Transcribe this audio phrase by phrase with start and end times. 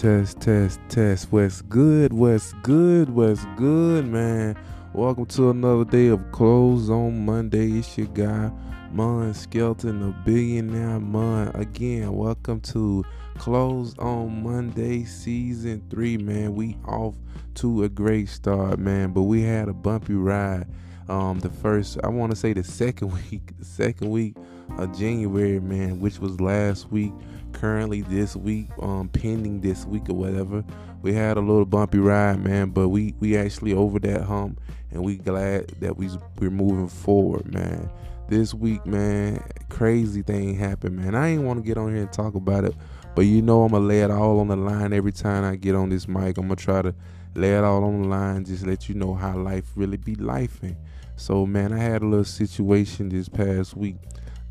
[0.00, 1.30] Test, test, test.
[1.30, 2.14] What's good?
[2.14, 3.10] What's good?
[3.10, 4.56] What's good, man?
[4.94, 7.72] Welcome to another day of Close on Monday.
[7.72, 8.50] It's your guy,
[8.92, 11.48] Mon Skelton, the billionaire Mon.
[11.48, 13.04] Again, welcome to
[13.36, 16.54] Close on Monday, season three, man.
[16.54, 17.16] We off
[17.56, 19.12] to a great start, man.
[19.12, 20.66] But we had a bumpy ride.
[21.10, 24.34] Um, the first, I want to say the second week, the second week
[24.78, 27.12] of January, man, which was last week
[27.52, 30.64] currently this week, um, pending this week or whatever.
[31.02, 34.60] We had a little bumpy ride, man, but we we actually over that hump,
[34.90, 37.90] and we glad that we we're moving forward, man.
[38.28, 41.14] This week, man, crazy thing happened, man.
[41.14, 42.74] I ain't want to get on here and talk about it,
[43.14, 45.74] but you know I'm gonna lay it all on the line every time I get
[45.74, 46.38] on this mic.
[46.38, 46.94] I'm gonna try to
[47.34, 50.76] lay it all on the line, just let you know how life really be lifing.
[51.16, 53.96] So, man, I had a little situation this past week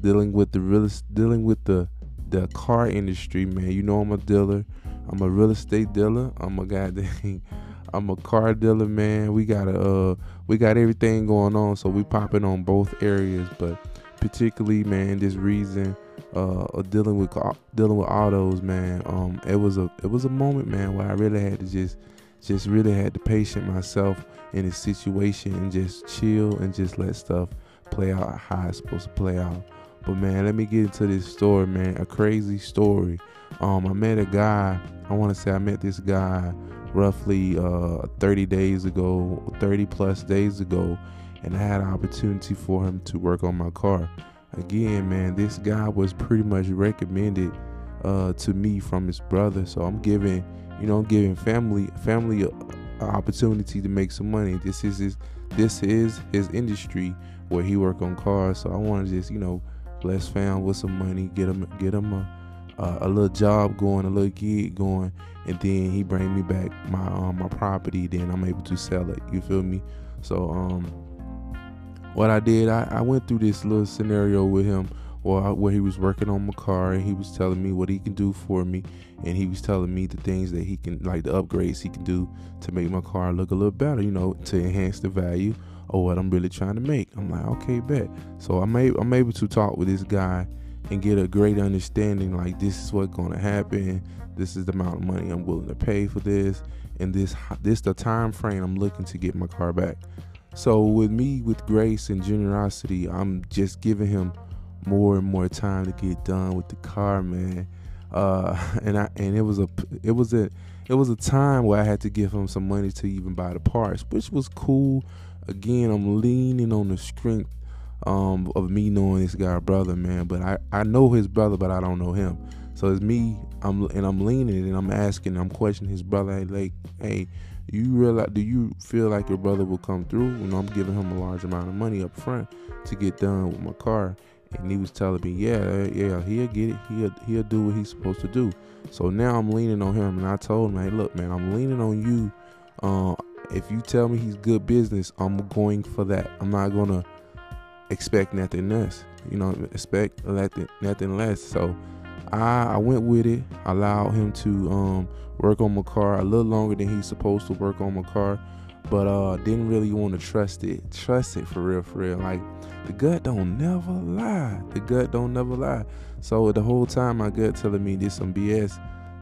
[0.01, 1.87] dealing with the real dealing with the
[2.29, 3.71] the car industry, man.
[3.71, 4.65] You know I'm a dealer.
[5.09, 6.31] I'm a real estate dealer.
[6.37, 7.41] I'm a goddamn
[7.93, 9.33] I'm a car dealer, man.
[9.33, 10.15] We got a uh,
[10.47, 13.49] we got everything going on, so we popping on both areas.
[13.57, 13.79] But
[14.17, 15.95] particularly, man, this reason
[16.35, 17.35] uh, dealing with
[17.75, 19.01] dealing with autos, man.
[19.05, 21.97] Um, it was a it was a moment, man, where I really had to just
[22.41, 27.15] just really had to patient myself in a situation and just chill and just let
[27.15, 27.49] stuff
[27.91, 29.63] play out how it's supposed to play out.
[30.05, 31.97] But man, let me get into this story, man.
[31.97, 33.19] A crazy story.
[33.59, 34.79] Um, I met a guy.
[35.09, 36.53] I want to say I met this guy
[36.93, 40.97] roughly uh 30 days ago, 30 plus days ago,
[41.43, 44.09] and I had an opportunity for him to work on my car.
[44.57, 47.51] Again, man, this guy was pretty much recommended
[48.03, 49.65] uh to me from his brother.
[49.65, 50.43] So I'm giving,
[50.79, 52.49] you know, I'm giving family family a,
[53.03, 54.59] a opportunity to make some money.
[54.63, 55.17] This is his
[55.51, 57.15] this is his industry
[57.49, 58.59] where he work on cars.
[58.59, 59.61] So I want to just, you know,
[60.01, 62.27] bless fam with some money, get him get him a
[63.01, 65.11] a little job going, a little gig going,
[65.45, 68.07] and then he bring me back my um, my property.
[68.07, 69.19] Then I'm able to sell it.
[69.31, 69.81] You feel me?
[70.21, 70.85] So um,
[72.13, 74.89] what I did, I, I went through this little scenario with him,
[75.21, 77.99] where where he was working on my car, and he was telling me what he
[77.99, 78.83] can do for me,
[79.23, 82.03] and he was telling me the things that he can, like the upgrades he can
[82.03, 82.29] do
[82.61, 84.01] to make my car look a little better.
[84.01, 85.53] You know, to enhance the value
[85.89, 87.09] or what I'm really trying to make.
[87.17, 88.09] I'm like, okay, bet.
[88.37, 90.47] So I'm able, I'm able to talk with this guy
[90.91, 92.35] and get a great understanding.
[92.37, 94.03] Like this is what's going to happen.
[94.35, 96.63] This is the amount of money I'm willing to pay for this,
[96.99, 99.97] and this this the time frame I'm looking to get my car back.
[100.55, 104.33] So with me, with grace and generosity, I'm just giving him
[104.89, 107.67] more and more time to get done with the car, man.
[108.11, 109.69] Uh, and I and it was a
[110.03, 110.49] it was a
[110.87, 113.53] it was a time where I had to give him some money to even buy
[113.53, 115.03] the parts, which was cool
[115.49, 117.55] again, I'm leaning on the strength
[118.05, 120.25] um, of me knowing this guy brother, man.
[120.25, 122.37] But I, I know his brother, but I don't know him.
[122.75, 123.37] So it's me.
[123.61, 126.45] I'm and I'm leaning and I'm asking, I'm questioning his brother.
[126.45, 126.71] Like,
[127.01, 127.27] hey,
[127.69, 128.29] you realize?
[128.31, 130.37] Do you feel like your brother will come through?
[130.37, 132.47] You know, I'm giving him a large amount of money up front
[132.85, 134.15] to get done with my car.
[134.57, 136.75] And he was telling me, yeah, yeah, he'll get it.
[136.89, 138.51] He'll he'll do what he's supposed to do.
[138.91, 141.79] So now I'm leaning on him, and I told him, hey, look, man, I'm leaning
[141.79, 142.31] on you.
[142.81, 143.15] Uh,
[143.53, 146.31] if you tell me he's good business, I'm going for that.
[146.39, 147.03] I'm not gonna
[147.89, 149.03] expect nothing less.
[149.29, 151.41] You know, expect nothing, nothing less.
[151.41, 151.75] So
[152.31, 153.43] I, I went with it.
[153.65, 155.07] I allowed him to um,
[155.39, 158.39] work on my car a little longer than he's supposed to work on my car,
[158.89, 160.91] but uh, didn't really want to trust it.
[160.91, 162.17] Trust it for real, for real.
[162.17, 162.41] Like
[162.85, 164.61] the gut don't never lie.
[164.71, 165.85] The gut don't never lie.
[166.21, 168.79] So the whole time my gut telling me this some BS,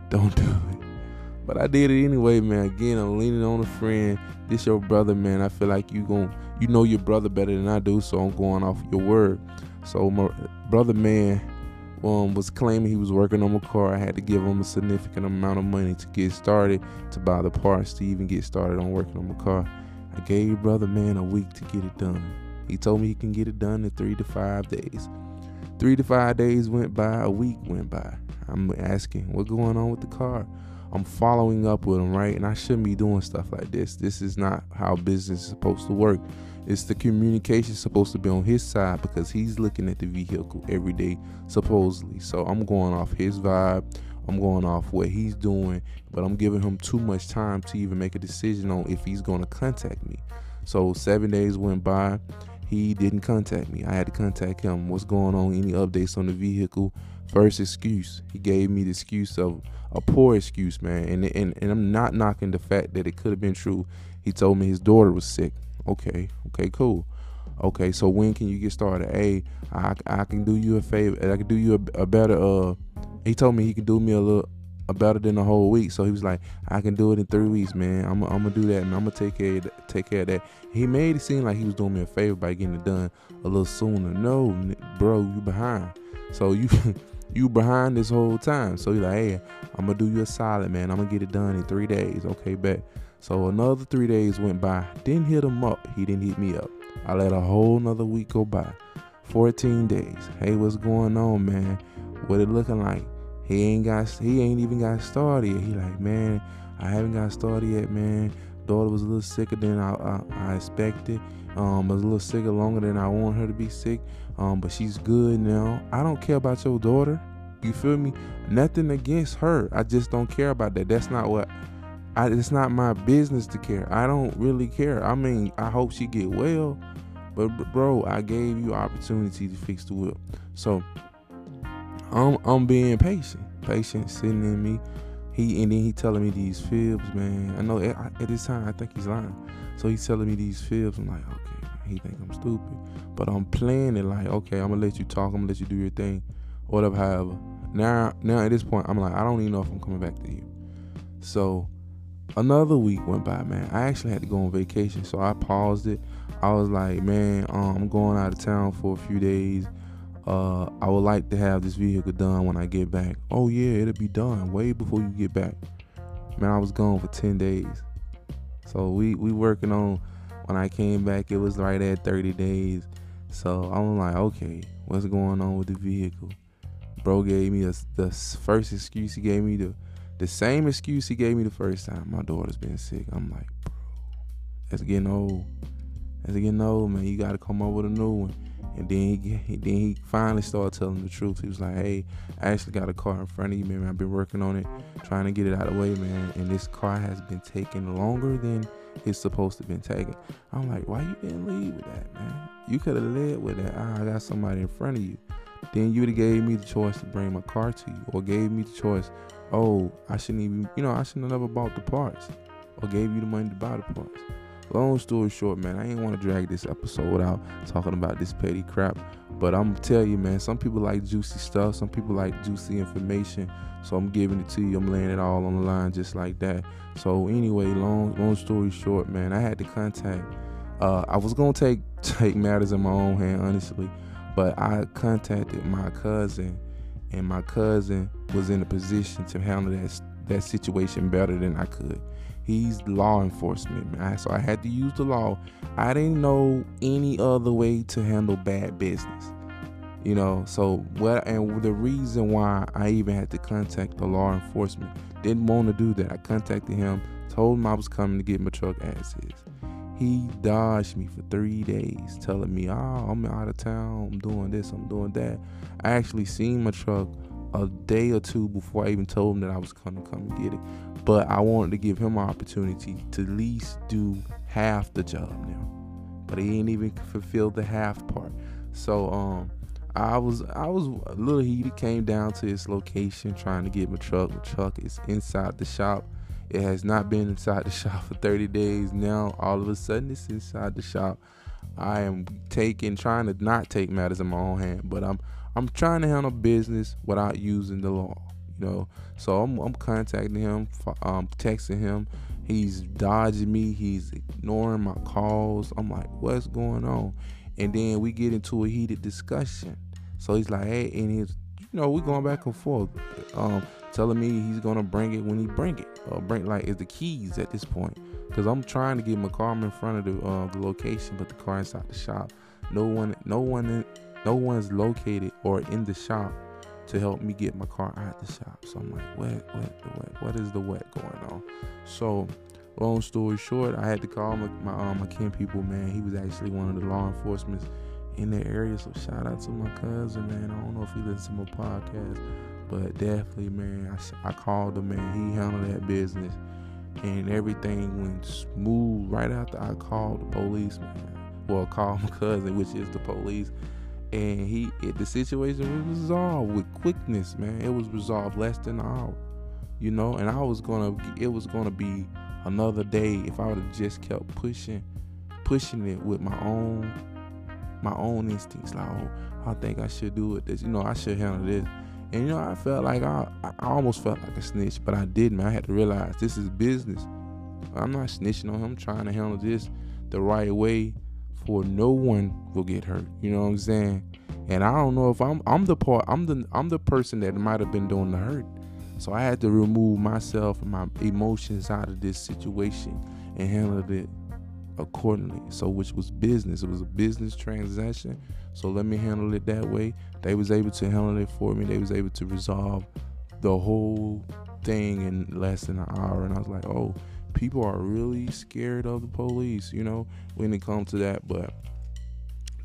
[0.09, 0.77] don't do it.
[1.45, 2.65] But I did it anyway, man.
[2.65, 4.19] Again, I'm leaning on a friend.
[4.49, 5.41] This your brother, man.
[5.41, 8.35] I feel like you gon' you know your brother better than I do, so I'm
[8.35, 9.39] going off your word.
[9.85, 10.29] So my
[10.69, 11.41] brother, man,
[12.03, 13.93] um, was claiming he was working on my car.
[13.93, 16.81] I had to give him a significant amount of money to get started,
[17.11, 19.65] to buy the parts, to even get started on working on my car.
[20.15, 22.46] I gave brother man a week to get it done.
[22.67, 25.09] He told me he can get it done in three to five days.
[25.79, 28.15] Three to five days went by, a week went by.
[28.47, 30.47] I'm asking, what's going on with the car?
[30.91, 32.35] I'm following up with him, right?
[32.35, 33.95] And I shouldn't be doing stuff like this.
[33.95, 36.19] This is not how business is supposed to work.
[36.65, 40.65] It's the communication supposed to be on his side because he's looking at the vehicle
[40.69, 41.17] every day,
[41.47, 42.19] supposedly.
[42.19, 43.83] So I'm going off his vibe.
[44.27, 45.81] I'm going off what he's doing,
[46.11, 49.21] but I'm giving him too much time to even make a decision on if he's
[49.21, 50.17] going to contact me.
[50.65, 52.19] So seven days went by.
[52.69, 53.85] He didn't contact me.
[53.85, 54.89] I had to contact him.
[54.89, 55.53] What's going on?
[55.53, 56.93] Any updates on the vehicle?
[57.31, 58.21] First excuse.
[58.33, 59.61] He gave me the excuse of
[59.91, 61.07] a poor excuse, man.
[61.07, 63.85] And, and and I'm not knocking the fact that it could have been true.
[64.23, 65.53] He told me his daughter was sick.
[65.87, 67.05] Okay, okay, cool.
[67.63, 69.09] Okay, so when can you get started?
[69.09, 71.15] Hey, I, I can do you a favor.
[71.31, 72.37] I can do you a, a better.
[72.37, 72.75] Uh,
[73.23, 74.49] he told me he can do me a little
[74.93, 75.91] better than a whole week.
[75.91, 78.05] So he was like, I can do it in three weeks, man.
[78.05, 80.45] I'm, I'm gonna do that, and I'm gonna take care of, take care of that.
[80.71, 83.11] He made it seem like he was doing me a favor by getting it done
[83.43, 84.09] a little sooner.
[84.09, 84.55] No,
[84.97, 85.91] bro, you behind.
[86.31, 86.69] So you
[87.33, 88.77] you behind this whole time.
[88.77, 89.41] So he's like, hey,
[89.75, 90.91] I'm gonna do you a solid, man.
[90.91, 92.25] I'm gonna get it done in three days.
[92.25, 92.81] Okay, bet.
[93.19, 94.85] So another three days went by.
[95.03, 95.87] Didn't hit him up.
[95.95, 96.69] He didn't hit me up.
[97.05, 98.71] I let a whole another week go by.
[99.23, 100.29] 14 days.
[100.39, 101.77] Hey, what's going on, man?
[102.27, 103.03] What it looking like?
[103.47, 105.51] He ain't got he ain't even got started.
[105.51, 105.61] yet.
[105.61, 106.41] He like, man,
[106.79, 108.31] I haven't got started yet, man.
[108.65, 111.21] Daughter was a little sicker than I, I, I expected.
[111.55, 114.01] Um, was a little sicker longer than I want her to be sick.
[114.37, 115.81] Um, but she's good now.
[115.91, 117.19] I don't care about your daughter.
[117.63, 118.13] You feel me?
[118.49, 119.69] Nothing against her.
[119.71, 120.89] I just don't care about that.
[120.89, 121.49] That's not what
[122.15, 123.87] I, it's not my business to care.
[123.91, 125.03] I don't really care.
[125.03, 126.77] I mean, I hope she get well,
[127.35, 130.17] but bro, I gave you opportunity to fix the whip.
[130.55, 130.83] So
[132.11, 134.79] I'm I'm being patient, patient sitting in me.
[135.33, 137.55] He and then he telling me these fibs, man.
[137.57, 139.35] I know at, at this time I think he's lying.
[139.77, 140.97] So he's telling me these fibs.
[140.97, 142.77] I'm like, okay, he think I'm stupid,
[143.15, 145.27] but I'm playing it like, okay, I'm gonna let you talk.
[145.27, 146.23] I'm gonna let you do your thing,
[146.67, 146.95] whatever.
[146.95, 147.37] However,
[147.73, 150.15] now now at this point, I'm like, I don't even know if I'm coming back
[150.23, 150.43] to you.
[151.19, 151.67] So
[152.35, 153.69] another week went by, man.
[153.71, 155.99] I actually had to go on vacation, so I paused it.
[156.41, 159.67] I was like, man, um, I'm going out of town for a few days
[160.27, 163.15] uh, I would like to have this vehicle done when I get back.
[163.31, 165.55] Oh yeah, it'll be done way before you get back.
[166.37, 167.81] Man, I was gone for 10 days.
[168.65, 170.01] So we we working on
[170.45, 172.83] when I came back it was right at 30 days.
[173.29, 176.29] So I'm like, okay, what's going on with the vehicle?
[177.03, 179.73] Bro gave me a, the first excuse he gave me the
[180.17, 182.03] the same excuse he gave me the first time.
[182.07, 183.05] My daughter's been sick.
[183.13, 183.73] I'm like, bro,
[184.69, 185.45] that's getting old.
[186.23, 187.05] That's getting old, man.
[187.05, 188.33] You gotta come up with a new one.
[188.77, 191.41] And then he, then he finally started telling the truth.
[191.41, 192.05] He was like, "Hey,
[192.39, 193.87] I actually got a car in front of you, man.
[193.87, 194.67] I've been working on it,
[195.03, 196.31] trying to get it out of the way, man.
[196.35, 198.67] And this car has been taking longer than
[199.05, 200.15] it's supposed to been taking."
[200.53, 202.49] I'm like, "Why you didn't lead with that, man?
[202.67, 203.73] You could have led with that.
[203.75, 205.17] Ah, I got somebody in front of you.
[205.73, 208.51] Then you'd have gave me the choice to bring my car to you, or gave
[208.51, 209.09] me the choice.
[209.51, 212.27] Oh, I shouldn't even, you know, I shouldn't have never bought the parts,
[212.81, 214.21] or gave you the money to buy the parts."
[214.71, 218.33] Long story short, man, I ain't want to drag this episode out talking about this
[218.33, 218.97] petty crap.
[219.31, 223.51] But I'm tell you, man, some people like juicy stuff, some people like juicy information.
[223.83, 224.77] So I'm giving it to you.
[224.77, 226.65] I'm laying it all on the line just like that.
[226.95, 230.35] So anyway, long long story short, man, I had to contact.
[230.81, 233.89] Uh, I was gonna take take matters in my own hand, honestly,
[234.35, 236.59] but I contacted my cousin,
[237.11, 241.65] and my cousin was in a position to handle that that situation better than I
[241.65, 242.01] could.
[242.47, 244.17] He's law enforcement, man.
[244.17, 245.37] So I had to use the law.
[245.75, 249.33] I didn't know any other way to handle bad business.
[250.05, 254.33] You know, so what and the reason why I even had to contact the law
[254.33, 256.13] enforcement didn't want to do that.
[256.13, 259.43] I contacted him, told him I was coming to get my truck as is.
[259.97, 262.73] He dodged me for three days, telling me, "Oh,
[263.09, 264.11] I'm out of town.
[264.13, 264.71] I'm doing this.
[264.71, 265.37] I'm doing that."
[265.83, 267.09] I actually seen my truck
[267.53, 270.37] a day or two before I even told him that I was gonna come and
[270.43, 270.59] get it.
[271.05, 275.31] But I wanted to give him an opportunity to at least do half the job
[275.47, 275.69] now.
[276.27, 278.31] But he ain't even fulfilled the half part.
[278.73, 279.51] So um
[279.95, 283.89] I was I was a little heated, came down to his location trying to get
[283.89, 284.29] my truck.
[284.29, 286.05] My truck is inside the shop.
[286.49, 288.93] It has not been inside the shop for 30 days.
[288.93, 291.19] Now all of a sudden it's inside the shop.
[291.77, 295.19] I am taking trying to not take matters in my own hand, but I'm
[295.57, 298.13] I'm trying to handle business without using the law,
[298.59, 298.87] you know.
[299.15, 300.67] So I'm, I'm contacting him,
[301.01, 302.07] um, texting him.
[302.45, 303.73] He's dodging me.
[303.73, 305.73] He's ignoring my calls.
[305.75, 307.11] I'm like, what's going on?
[307.57, 309.75] And then we get into a heated discussion.
[310.19, 312.89] So he's like, hey, and he's, you know, we're going back and forth,
[313.33, 316.75] um, telling me he's gonna bring it when he bring it, or bring like is
[316.75, 317.97] the keys at this point.
[318.31, 321.29] Cause I'm trying to get my car in front of the, uh, the location, but
[321.29, 322.31] the car inside the shop.
[322.69, 323.85] No one, no one in,
[324.27, 326.33] no one's located or in the shop
[326.85, 328.65] to help me get my car out the shop.
[328.65, 331.41] So I'm like, what, what, what, what is the what going on?
[331.85, 332.27] So,
[332.77, 335.63] long story short, I had to call my my, um, my kin people.
[335.63, 337.61] Man, he was actually one of the law enforcement
[338.17, 338.77] in the area.
[338.77, 340.51] So shout out to my cousin, man.
[340.51, 342.19] I don't know if he listens to my podcast,
[342.69, 345.29] but definitely, man, I, I called him, man.
[345.29, 346.33] He handled that business,
[347.01, 351.13] and everything went smooth right after I called the police, man.
[351.47, 353.53] Well, called my cousin, which is the police
[354.13, 358.79] and he it, the situation was resolved with quickness man it was resolved less than
[358.79, 359.13] an hour
[359.79, 362.05] you know and i was gonna it was gonna be
[362.45, 364.83] another day if i would have just kept pushing
[365.43, 366.91] pushing it with my own
[367.81, 369.09] my own instincts like oh
[369.45, 371.65] i think i should do it this you know i should handle this
[372.13, 375.03] And you know, I felt like I, I almost felt like a snitch, but I
[375.05, 375.41] didn't.
[375.41, 377.03] I had to realize this is business.
[377.75, 378.63] I'm not snitching on him.
[378.63, 379.69] I'm trying to handle this
[380.09, 380.93] the right way
[381.47, 383.05] for no one will get hurt.
[383.21, 384.03] You know what I'm saying?
[384.49, 387.33] And I don't know if I'm I'm the part I'm the I'm the person that
[387.35, 388.45] might have been doing the hurt.
[388.97, 392.99] So I had to remove myself and my emotions out of this situation
[393.37, 394.09] and handle it
[394.77, 395.41] accordingly.
[395.49, 396.63] So which was business.
[396.63, 398.21] It was a business transaction.
[398.53, 399.93] So let me handle it that way.
[400.21, 401.63] They was able to handle it for me.
[401.63, 402.85] They was able to resolve
[403.41, 404.25] the whole
[404.63, 406.25] thing in less than an hour.
[406.25, 406.93] And I was like, oh,
[407.37, 411.27] people are really scared of the police, you know, when it comes to that.
[411.27, 411.53] But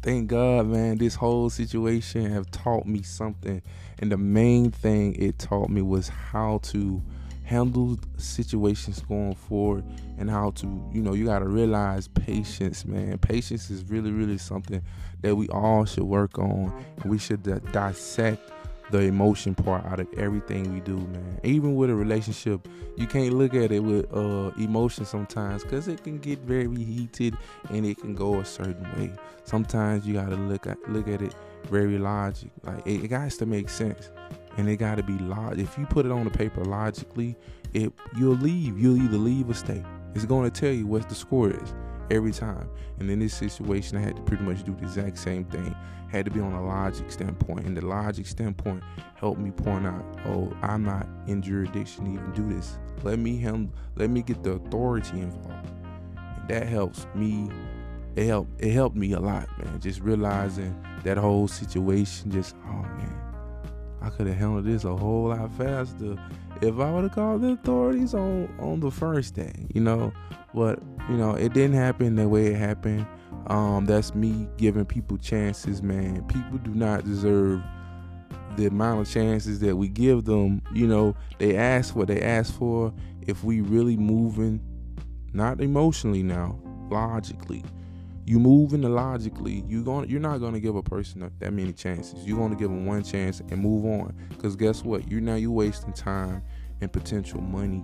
[0.03, 3.63] thank God, man, this whole situation have taught me something.
[3.99, 7.03] And the main thing it taught me was how to
[7.45, 9.85] handle situations going forward
[10.19, 13.19] and how to, you know, you got to realize patience, man.
[13.19, 14.83] Patience is really, really something
[15.21, 16.73] that we all should work on.
[17.05, 18.51] We should dissect
[18.93, 21.41] the emotion part out of everything we do, man.
[21.43, 26.05] Even with a relationship, you can't look at it with uh, emotion sometimes because it
[26.05, 27.37] can get very heated
[27.71, 29.11] and it can go a certain way.
[29.45, 31.35] Sometimes you gotta look at look at it
[31.65, 32.51] very logic.
[32.65, 34.11] Like it, it has to make sense,
[34.59, 35.59] and it got to be log.
[35.59, 37.35] If you put it on the paper logically,
[37.73, 38.79] it you'll leave.
[38.79, 39.83] You'll either leave or stay.
[40.15, 41.75] It's to tell you what the score is
[42.13, 42.69] every time.
[42.99, 45.75] And in this situation, I had to pretty much do the exact same thing.
[46.11, 48.83] Had to be on a logic standpoint, and the logic standpoint
[49.15, 52.79] helped me point out, oh, I'm not in jurisdiction to even do this.
[53.03, 55.71] Let me handle, let me get the authority involved,
[56.17, 57.49] and that helps me.
[58.15, 58.61] It helped.
[58.61, 59.81] It helped me a lot, man.
[59.81, 62.31] Just realizing that whole situation.
[62.31, 63.19] Just oh man,
[64.03, 66.19] I could have handled this a whole lot faster
[66.63, 70.13] if I would have called the authorities on on the first day, you know.
[70.55, 73.07] But you know, it didn't happen the way it happened.
[73.49, 76.23] Um, that's me giving people chances, man.
[76.29, 77.61] People do not deserve
[78.57, 80.63] the amount of chances that we give them.
[80.73, 82.95] You know, they ask what they ask for.
[83.23, 84.61] If we really moving,
[85.33, 87.65] not emotionally now, logically.
[88.25, 92.25] You moving logically, you going you're not gonna give a person that many chances.
[92.25, 94.15] You're gonna give them one chance and move on.
[94.39, 95.11] Cause guess what?
[95.11, 96.43] You're now you wasting time
[96.81, 97.83] and potential money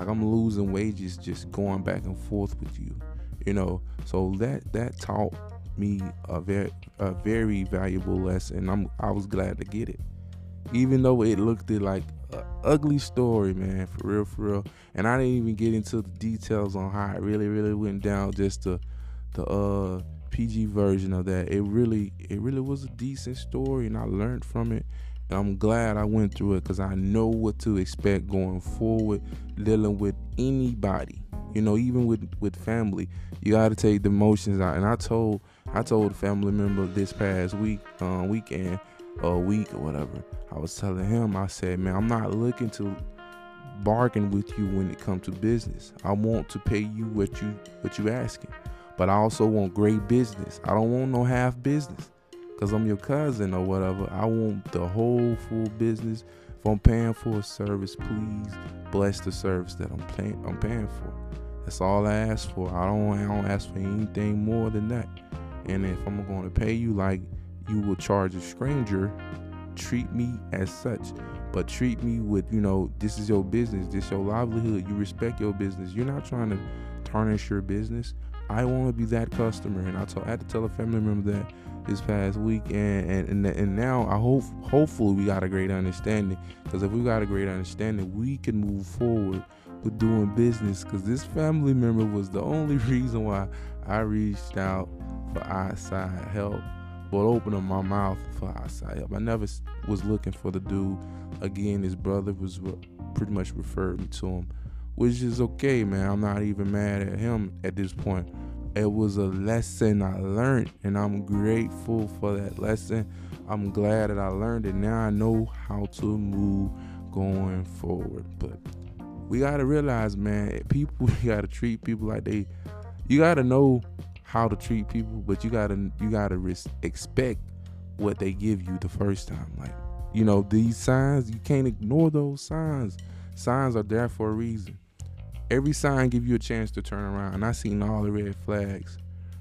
[0.00, 2.98] like I'm losing wages just going back and forth with you,
[3.44, 3.82] you know.
[4.06, 5.34] So that that taught
[5.76, 8.70] me a very a very valuable lesson.
[8.70, 10.00] I'm I was glad to get it,
[10.72, 14.64] even though it looked like an ugly story, man, for real, for real.
[14.94, 18.32] And I didn't even get into the details on how it really, really went down.
[18.32, 18.80] Just the
[19.32, 21.48] the uh PG version of that.
[21.52, 24.86] It really it really was a decent story, and I learned from it.
[25.28, 29.22] And I'm glad I went through it because I know what to expect going forward,
[29.62, 31.22] dealing with anybody.
[31.54, 33.08] You know, even with with family,
[33.42, 34.76] you got to take the emotions out.
[34.76, 35.40] And I told
[35.72, 38.80] I told a family member this past week, uh, weekend,
[39.22, 40.22] or week or whatever.
[40.52, 42.96] I was telling him, I said, man, I'm not looking to
[43.82, 45.92] bargain with you when it comes to business.
[46.04, 48.50] I want to pay you what you what you asking,
[49.00, 50.60] but I also want great business.
[50.64, 52.10] I don't want no half business
[52.52, 54.06] because I'm your cousin or whatever.
[54.12, 56.22] I want the whole full business.
[56.50, 58.52] If I'm paying for a service, please
[58.92, 60.44] bless the service that I'm paying.
[60.46, 61.14] I'm paying for.
[61.64, 62.68] That's all I ask for.
[62.68, 63.18] I don't.
[63.18, 65.08] I don't ask for anything more than that.
[65.64, 67.22] And if I'm going to pay you like
[67.70, 69.10] you would charge a stranger,
[69.76, 71.14] treat me as such.
[71.52, 74.86] But treat me with, you know, this is your business, this is your livelihood.
[74.86, 75.94] You respect your business.
[75.94, 76.58] You're not trying to
[77.02, 78.12] tarnish your business.
[78.50, 80.98] I want to be that customer, and I, told, I had to tell a family
[80.98, 81.52] member that
[81.86, 86.36] this past week, and and, and now I hope hopefully we got a great understanding.
[86.64, 89.44] Because if we got a great understanding, we can move forward
[89.84, 90.82] with doing business.
[90.82, 93.46] Because this family member was the only reason why
[93.86, 94.88] I reached out
[95.32, 96.60] for outside help,
[97.12, 99.14] but opening my mouth for outside help.
[99.14, 99.46] I never
[99.86, 100.98] was looking for the dude.
[101.40, 102.60] Again, his brother was
[103.14, 104.48] pretty much referred me to him,
[104.94, 106.08] which is okay, man.
[106.10, 108.28] I'm not even mad at him at this point
[108.74, 113.10] it was a lesson I learned, and I'm grateful for that lesson.
[113.48, 114.74] I'm glad that I learned it.
[114.74, 116.70] Now I know how to move
[117.10, 118.24] going forward.
[118.38, 118.58] But
[119.28, 122.46] we gotta realize, man, people you gotta treat people like they.
[123.08, 123.82] You gotta know
[124.22, 127.40] how to treat people, but you gotta you gotta res- expect
[127.96, 129.52] what they give you the first time.
[129.58, 129.74] Like
[130.14, 132.96] you know these signs, you can't ignore those signs.
[133.40, 134.78] Signs are there for a reason
[135.50, 137.34] every sign give you a chance to turn around.
[137.34, 138.98] And I seen all the red flags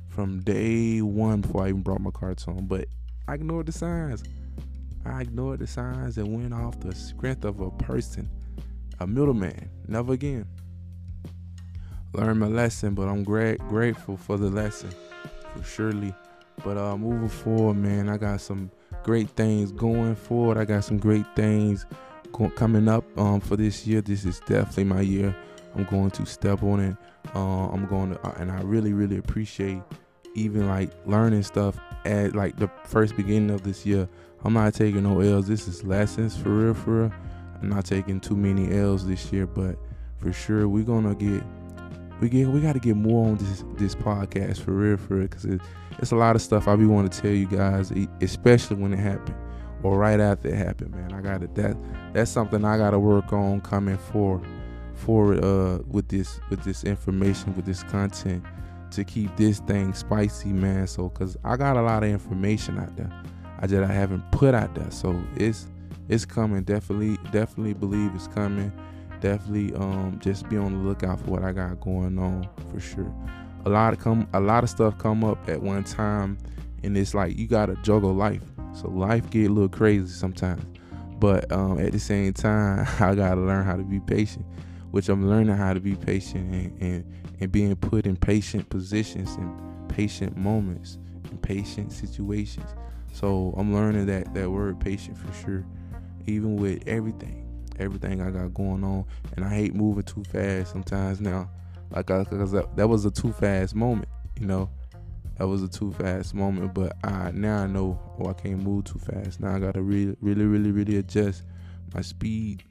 [0.07, 2.65] from day one before I even brought my cards home.
[2.67, 2.85] But
[3.27, 4.23] I ignored the signs.
[5.05, 8.29] I ignored the signs and went off the strength of a person,
[8.99, 9.69] a middleman.
[9.87, 10.45] Never again.
[12.13, 14.89] Learned my lesson, but I'm great grateful for the lesson,
[15.55, 16.13] for surely.
[16.63, 18.71] But uh, moving forward, man, I got some
[19.03, 20.57] great things going forward.
[20.57, 21.85] I got some great things
[22.55, 24.01] coming up um, for this year.
[24.01, 25.35] This is definitely my year.
[25.75, 26.97] I'm going to step on it.
[27.35, 29.81] Uh, I'm going to, uh, and I really, really appreciate
[30.35, 34.07] even like learning stuff at like the first beginning of this year.
[34.43, 35.47] I'm not taking no L's.
[35.47, 37.13] This is lessons for real, for real.
[37.61, 39.75] I'm not taking too many L's this year, but
[40.17, 41.43] for sure we're gonna get
[42.21, 45.27] we get we got to get more on this this podcast for real, for real,
[45.27, 45.61] because it,
[45.99, 48.99] it's a lot of stuff I be want to tell you guys, especially when it
[48.99, 49.35] happened
[49.83, 51.13] or right after it happened, man.
[51.13, 51.55] I got it.
[51.55, 51.77] That
[52.13, 54.41] that's something I got to work on coming for
[54.95, 58.43] forward uh with this with this information with this content
[58.91, 60.87] to keep this thing spicy, man.
[60.87, 63.11] So, cause I got a lot of information out there,
[63.59, 64.91] I just I haven't put out there.
[64.91, 65.67] So it's
[66.07, 66.63] it's coming.
[66.63, 68.71] Definitely, definitely believe it's coming.
[69.21, 73.13] Definitely, um, just be on the lookout for what I got going on for sure.
[73.65, 76.37] A lot of come, a lot of stuff come up at one time,
[76.83, 78.41] and it's like you gotta juggle life.
[78.73, 80.63] So life get a little crazy sometimes,
[81.19, 84.45] but um, at the same time, I gotta learn how to be patient
[84.91, 89.35] which I'm learning how to be patient and, and, and being put in patient positions
[89.35, 90.97] and patient moments
[91.29, 92.69] and patient situations.
[93.13, 95.65] So I'm learning that that word patient for sure,
[96.25, 97.45] even with everything,
[97.79, 99.05] everything I got going on.
[99.35, 101.49] And I hate moving too fast sometimes now,
[101.91, 104.09] like because that, that was a too fast moment,
[104.39, 104.69] you know.
[105.39, 108.83] That was a too fast moment, but I now I know oh I can't move
[108.83, 109.39] too fast.
[109.39, 111.43] Now I gotta really, really, really, really adjust
[111.93, 112.63] my speed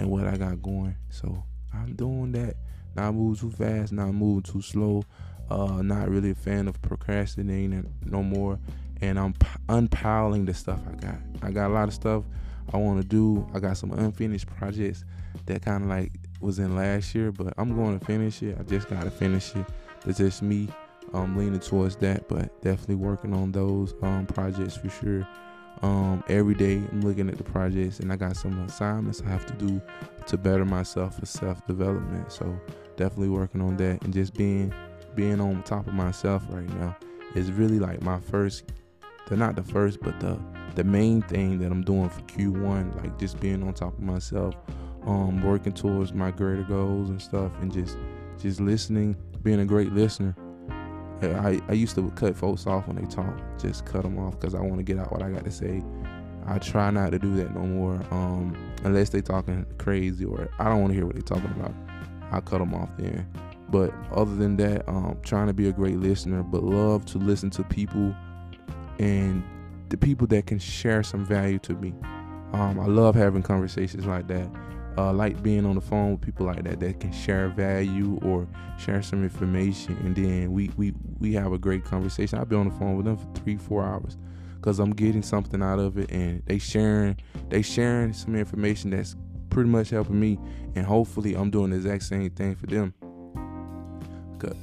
[0.00, 0.96] and what I got going.
[1.10, 1.44] So
[1.74, 2.54] I'm doing that.
[2.94, 5.04] Not moving too fast, not moving too slow.
[5.50, 8.58] Uh, not really a fan of procrastinating no more.
[9.02, 11.18] And I'm p- unpiling the stuff I got.
[11.42, 12.24] I got a lot of stuff
[12.72, 13.46] I want to do.
[13.52, 15.04] I got some unfinished projects
[15.44, 18.56] that kind of like was in last year, but I'm going to finish it.
[18.58, 19.66] I just got to finish it.
[20.06, 20.68] It's just me
[21.12, 25.26] um, leaning towards that, but definitely working on those um, projects for sure.
[25.82, 29.44] Um, every day I'm looking at the projects and I got some assignments I have
[29.46, 29.80] to do
[30.26, 32.32] to better myself for self development.
[32.32, 32.58] So
[32.96, 34.72] definitely working on that and just being
[35.14, 36.96] being on top of myself right now
[37.34, 38.72] is really like my first
[39.26, 40.38] they're not the first but the
[40.74, 44.54] the main thing that I'm doing for Q1 like just being on top of myself
[45.06, 47.96] um working towards my greater goals and stuff and just
[48.38, 50.34] just listening being a great listener
[51.22, 54.54] I, I used to cut folks off when they talk, just cut them off because
[54.54, 55.82] I want to get out what I got to say.
[56.46, 60.64] I try not to do that no more, um, unless they talking crazy or I
[60.64, 61.74] don't want to hear what they talking about.
[62.30, 63.26] I cut them off then.
[63.68, 67.50] But other than that, um, trying to be a great listener, but love to listen
[67.50, 68.14] to people
[68.98, 69.42] and
[69.88, 71.94] the people that can share some value to me.
[72.52, 74.48] Um, I love having conversations like that
[74.96, 78.48] uh, like being on the phone with people like that that can share value or
[78.78, 82.38] share some information, and then we we we have a great conversation.
[82.38, 84.16] I'll be on the phone with them for three four hours
[84.56, 87.16] because I'm getting something out of it, and they sharing
[87.48, 89.16] they sharing some information that's
[89.50, 90.38] pretty much helping me,
[90.74, 92.94] and hopefully I'm doing the exact same thing for them.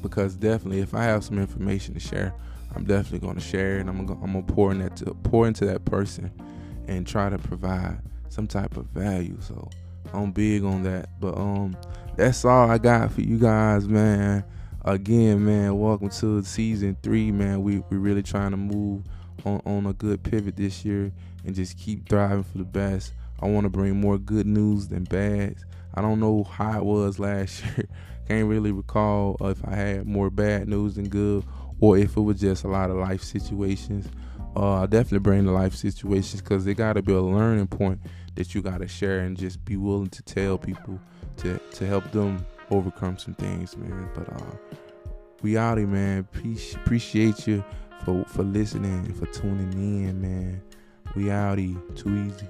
[0.02, 2.34] Because definitely, if I have some information to share,
[2.76, 3.88] I'm definitely going to share it.
[3.88, 6.32] I'm gonna, I'm gonna pour that to pour into that person,
[6.88, 9.38] and try to provide some type of value.
[9.40, 9.70] So
[10.14, 11.10] I'm big on that.
[11.20, 11.76] But um,
[12.16, 14.44] that's all I got for you guys, man.
[14.86, 17.64] Again, man, welcome to season three, man.
[17.64, 19.04] We we really trying to move
[19.46, 21.12] on on a good pivot this year
[21.46, 23.14] and just keep thriving for the best.
[23.42, 25.56] I want to bring more good news than bad.
[25.96, 27.88] I don't know how it was last year.
[28.28, 31.44] Can't really recall if I had more bad news than good,
[31.80, 34.08] or if it was just a lot of life situations.
[34.56, 38.00] Uh, I definitely bring the life situations because they got to be a learning point
[38.36, 41.00] that you gotta share and just be willing to tell people
[41.38, 44.10] to to help them overcome some things, man.
[44.14, 44.56] But uh,
[45.42, 46.28] we here, man.
[46.76, 47.64] appreciate you
[48.06, 50.62] for for listening and for tuning in, man.
[51.16, 51.78] We out here.
[51.96, 52.48] Too easy.